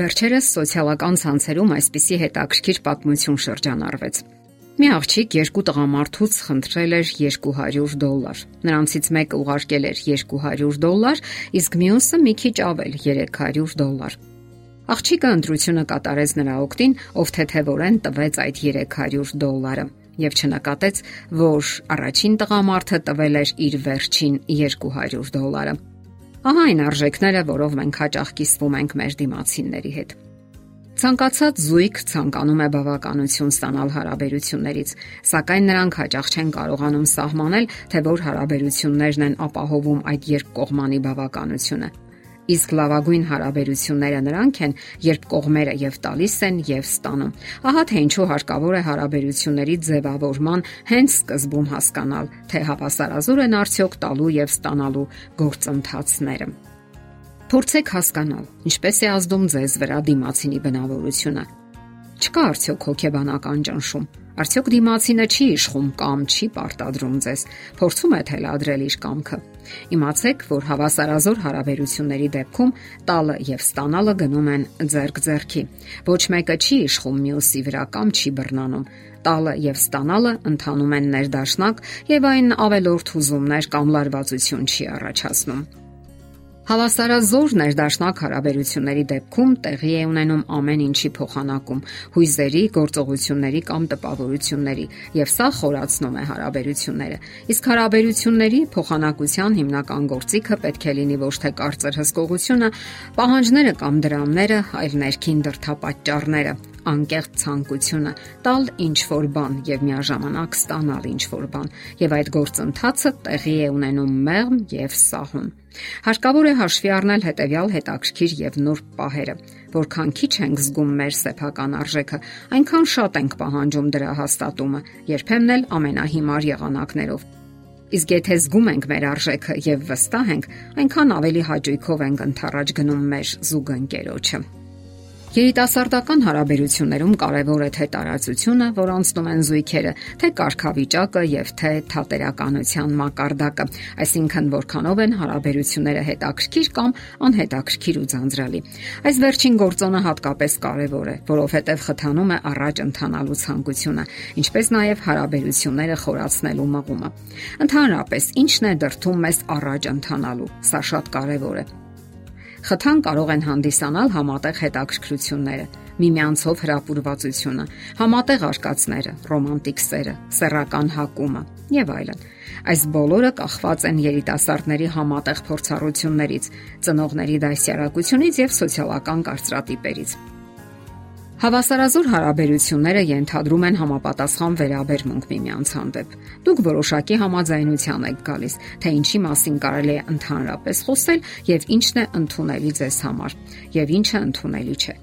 [0.00, 4.20] Վերջերս սոցիալական ցանցերում այսպիսի հետաքրքիր պատմություն շրջանառվեց։
[4.80, 11.20] Մի աղջիկ երկու տղամարդուց խնդրել էր 200 դոլար։ Նրանցից մեկը ուղարկել էր 200 դոլար,
[11.60, 14.16] իսկ մյուսը մի քիչ ավել՝ 300 դոլար։
[14.96, 19.86] Աղջիկը ընտրությունը կատարեց նրա օգտին, ով թեթևորեն տվեց այդ 300 դոլարը
[20.20, 21.04] եւ չնկատեց,
[21.44, 25.74] որ առաջին տղամարդը տվել էր իր վերջին 200 դոլարը։
[26.40, 30.12] Ահա այն արժեքները, որով մենք հաճախ կիսվում ենք մեր դիմացինների հետ։
[31.00, 34.94] Ցանկացած զույգ ցանկանում է բավականություն ստանալ հարաբերություններից,
[35.30, 41.88] սակայն նրանք հաճախ չեն կարողանում սահմանել, թե որ հարաբերություններն են ապահովում այդ երկկողմանի բավականությունը։
[42.50, 44.72] Իսկ լավագույն հարաբերությունները նրանք են,
[45.04, 47.34] երբ կողմերը եւ տալիս են եւ ստանում։
[47.70, 54.30] Ահա թե ինչու հարկավոր է հարաբերությունների ձևավորման հենց սկզբում հասկանալ, թե հավասարազոր են արդյոք տալու
[54.40, 55.06] եւ ստանալու
[55.40, 56.48] գործընթացները։
[57.50, 61.44] Փորձեք հասկանալ, ինչպես է ազդում ձեզ վրա դիմացինի բնավորությունը։
[62.20, 67.42] Չկա արդյոք հոգեբանական ճնշում Արդյոք դիմացինը չի իշխում կամ չի պարտադրում ձեզ,
[67.80, 69.38] փորձում է թելադրել իր կամքը։
[69.96, 72.72] Իմացեք, որ հավասարազոր հարաբերությունների դեպքում
[73.10, 75.64] տալը եւ ստանալը գնում են ձերք ձերքի։
[76.10, 78.88] Ոչ մեկը չի իշխում մյուսի վրա կամ չի բռնանում։
[79.20, 85.79] Տալը եւ ստանալը ընթանում են ներդաշնակ եւ այն ավելորդ հուզումներ կամ լարվածություն չի առաջացնում։
[86.70, 91.80] Հավասարազոր ներդաշնակ հարաբերությունների դեպքում տեղի է ունենում ամեն ինչի փոխանակում՝
[92.14, 94.86] հույզերի, գործողությունների կամ տպավորությունների,
[95.18, 97.18] եւ սա խորացնում է հարաբերությունները։
[97.50, 102.74] Իսկ հարաբերությունների փոխանակության հիմնական գործիքը պետք է լինի ոչ թե կարծր հսկողությունը,
[103.18, 106.54] պահանջները կամ դրամները, այլ ներքին դրթապաճառները,
[106.90, 108.12] անկեղծ ցանկությունը
[108.44, 113.70] տալ ինչ որ բան եւ միաժամանակ ստանալ ինչ որ բան եւ այդ գործընթացը տեղի է
[113.76, 115.50] ունենում մեղմ եւ սահուն
[116.06, 119.34] հարկավոր է հաշվի առնել հետեւյալ հետաքրքիր եւ նուրբ պահերը
[119.74, 122.22] որքան քիչ ենք զգում մեր սեփական արժեքը
[122.58, 124.80] այնքան շատ ենք պահանջում դրա հաստատումը
[125.14, 127.28] երբեմն էլ ամենահիմար եղանակներով
[127.90, 130.46] Իսկ եթե զգում ենք մեր արժեքը եւ վստահ ենք,
[130.84, 134.44] այնքան ավելի հաճույքով ենք ընթառաջ գնում մեր զուգընկերոջը։
[135.30, 142.96] Երիտասարդական հարաբերություններում կարևոր է թե տարածությունը, որ անցնում են զույգերը, թե կարգավիճակը եւ թե թատերականության
[142.98, 143.66] մակարդակը,
[144.02, 146.94] այսինքն որքանով են հարաբերությունները հետաքրքիր կամ
[147.30, 148.62] անհետաքրքիր ու ձանձրալի։
[149.06, 154.06] Այս վերջին գործոնը հատկապես կարևոր է, որովհետեւ խթանում է առաջ ընթանալու ցանկությունը,
[154.42, 157.12] ինչպես նաեւ հարաբերությունները խորացնելու մղումը։
[157.70, 161.66] Ընդհանրապես, ի՞նչն է դրթում մեզ առաջ ընթանալու։ Սա շատ կարևոր է
[162.60, 165.66] Խթան կարող են հանդիսանալ համատեղ հետաքրքրությունները,
[166.00, 167.64] միմյանցով հրապուրվածությունը,
[168.00, 171.42] համատեղ արկածները, ռոմանտիկ սերը, սեռական հակումը
[171.76, 172.26] եւ այլն։
[172.70, 176.50] Այս բոլորը կախված են երիտասարդների համատեղ փորձառություններից,
[176.84, 180.14] ծնողների դասյարակությունից եւ սոցիալական կարծրատիպերից։
[181.40, 189.20] Հավասարազոր հարաբերությունները ենթադրում են համապատասխան վերաբերմունք միմյանց հանդեպ։ Դուք որոշակի համաձայնության եք գալիս, թե ինչի
[189.24, 193.36] մասին կարելի է ընդհանրապես խոսել եւ ինչն է ընդունելի ձեզ համար,
[193.78, 194.94] եւ ինչը ընդունելի չէ։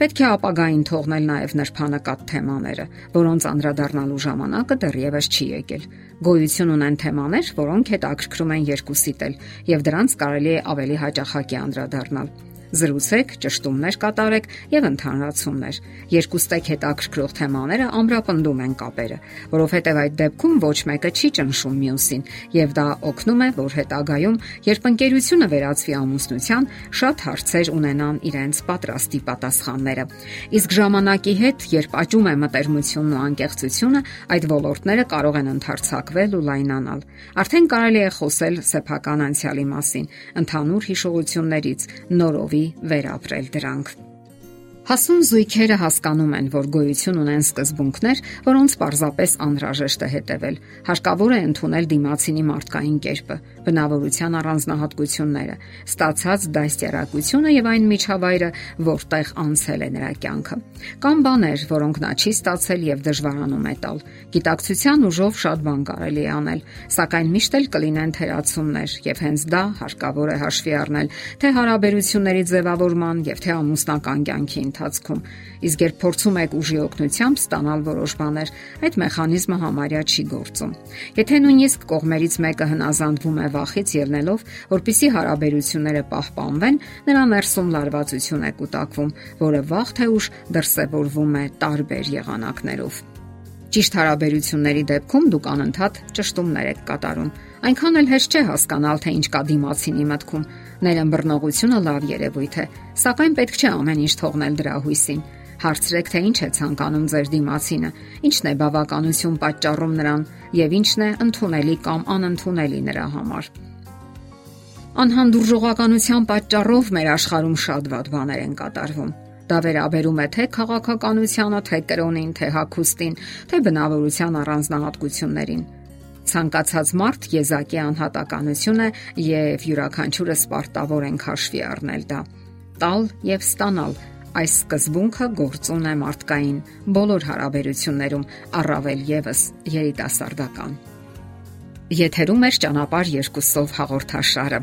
[0.00, 5.84] Պետք է ապագային թողնել նաև նրբանակատ թեմաները, որոնց անդրադառնալու ժամանակը դեռևս չի եկել։
[6.24, 9.36] Գոյություն ունեն թեմաներ, որոնք հետաքրքրում են երկուսիդ էլ,
[9.74, 12.32] եւ դրանց կարելի է ավելի հաճախակի անդրադառնալ
[12.72, 15.78] զրուցեք, ճշտումներ կատարեք եւ ընդհանրացումներ։
[16.12, 19.18] Երկուստեք հետաքրքրող թեմաները ամրապնդում են կապերը,
[19.52, 22.22] որովհետեւ այդ դեպքում ոչ մեկը չի ճնշում մյուսին
[22.56, 24.38] եւ դա օգնում է, որ հետագայում,
[24.72, 26.68] երբ ընկերությունը վերածվի ամուսնության,
[27.02, 30.04] շատ հարցեր ունենան իրենց պատրաստի պատասխանները։
[30.62, 34.02] Իսկ ժամանակի հետ, երբ աճում է մտերմությունն ու անկեղծությունը,
[34.32, 37.04] այդ ոլորտները կարող են ընդարձակվել ու լայնանալ։
[37.42, 40.10] Արդեն կարելի է խոսել սեփական անցյալի մասին,
[40.42, 41.86] ընդհանուր հիշողություններից,
[42.22, 42.61] նորովի
[42.92, 43.94] վերապրել դրանք։
[44.82, 50.56] Հասուն զույգերը հասկանում են, որ գոյություն ունեն սկզբունքներ, որոնց պարզապես անհրաժեշտ է հետևել։
[50.88, 55.54] Հարկավոր է ընդունել դիմացինի մարդկային կերպը, բնավորության առանձնահատկությունները,
[55.86, 58.50] ստացած դաստիարակությունը եւ այն միջավայրը,
[58.90, 60.58] որտեղ անցել է նրա կյանքը։
[61.06, 64.02] Կան բաներ, որոնք նա չի ստացել եւ դժվարանում է տալ։
[64.34, 66.64] Գիտակցության ուժով շատ բան կարելի է անել,
[66.98, 73.24] սակայն միշտ էլ կլինեն թերացումներ եւ հենց դա հարկավոր է հաշվի առնել թե հարաբերությունների ձևավորման
[73.30, 75.20] եւ թե ամուսնական կյանքի ընթացքում։
[75.68, 78.52] Իսկ երբ փորձում եք ուժի օգնությամբ ստանալ որոշ բաներ,
[78.82, 80.72] այդ մեխանիզմը համարյա չի գործում։
[81.20, 86.82] Եթե նույնիսկ կողմերից մեկը հնազանդվում է վախից ելնելով, որpիսի հարաբերությունները պահպանվեն,
[87.12, 89.14] նրա ներսում լարվածություն է կուտակվում,
[89.44, 93.11] որը վաղ թե ուշ դրսևորվում է տարբեր եղանակներով։
[93.72, 97.28] Ճիշտ հարաբերությունների դեպքում դուք անընդհատ ճշտումներ եք կատարում։
[97.68, 100.44] Այնքան էլ հեշտ չէ հասկանալ, թե ինչ կա դիմացինի մտքում։
[100.84, 102.66] Ներըմբռնողությունը լավ երևույթ է,
[103.02, 105.24] սակայն պետք չէ ամեն ինչ թողնել դրա հույսին։
[105.62, 107.90] Հարցրեք, թե ինչ է ցանկանում ձեր դիմացինը,
[108.28, 110.28] ինչն է բավականություն պատճառում նրան
[110.60, 113.50] եւ ինչն է ընդունելի կամ անընդունելի նրա համար։
[115.02, 119.12] Անհանդուրժողականության պատճառով մեր աշխարհում շատ վատ բաներ են կատարվում։
[119.52, 123.16] Դա վերաբերում է թե քաղաքականությանը, թե կրոնին, թե հակոստին,
[123.52, 125.64] թե բնավորության առանձնահատկություններին։
[126.32, 128.88] Ցանկացած մարդ եզակի անհատականություն է
[129.26, 132.20] եւ յուրաքանչյուրս պարտավոր ենք հաշվի առնել դա։
[132.80, 133.96] Տալ եւ ստանալ
[134.40, 136.60] այս սկզբունքը գործուն է մարդկային
[136.96, 138.28] բոլոր հարաբերություններում,
[138.62, 139.42] առավել եւս
[139.76, 140.78] երիտասարդական։
[141.92, 144.62] Եթերում է ճանապարհ երկուսով հաղորդաշարը։